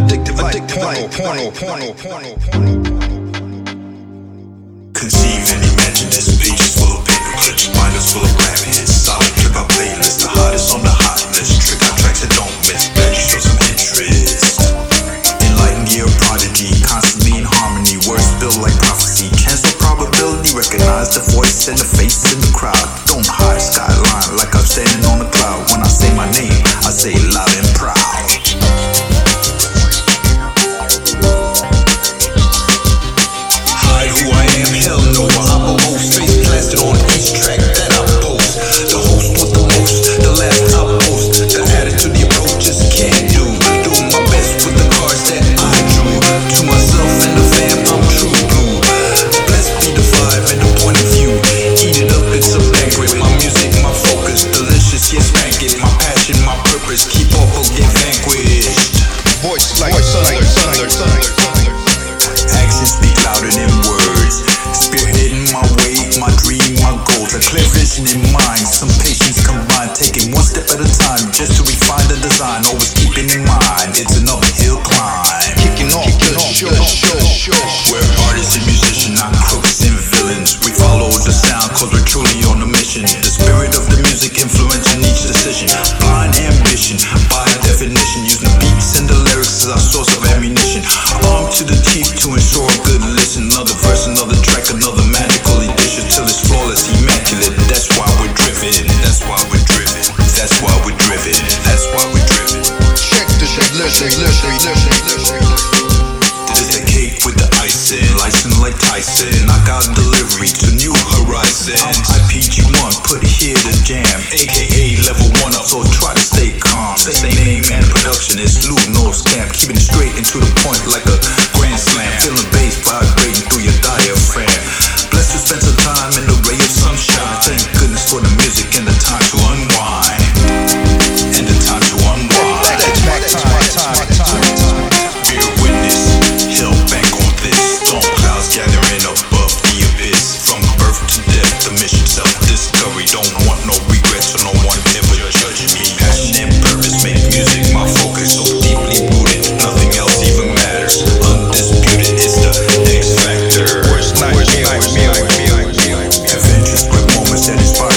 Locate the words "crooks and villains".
79.36-80.64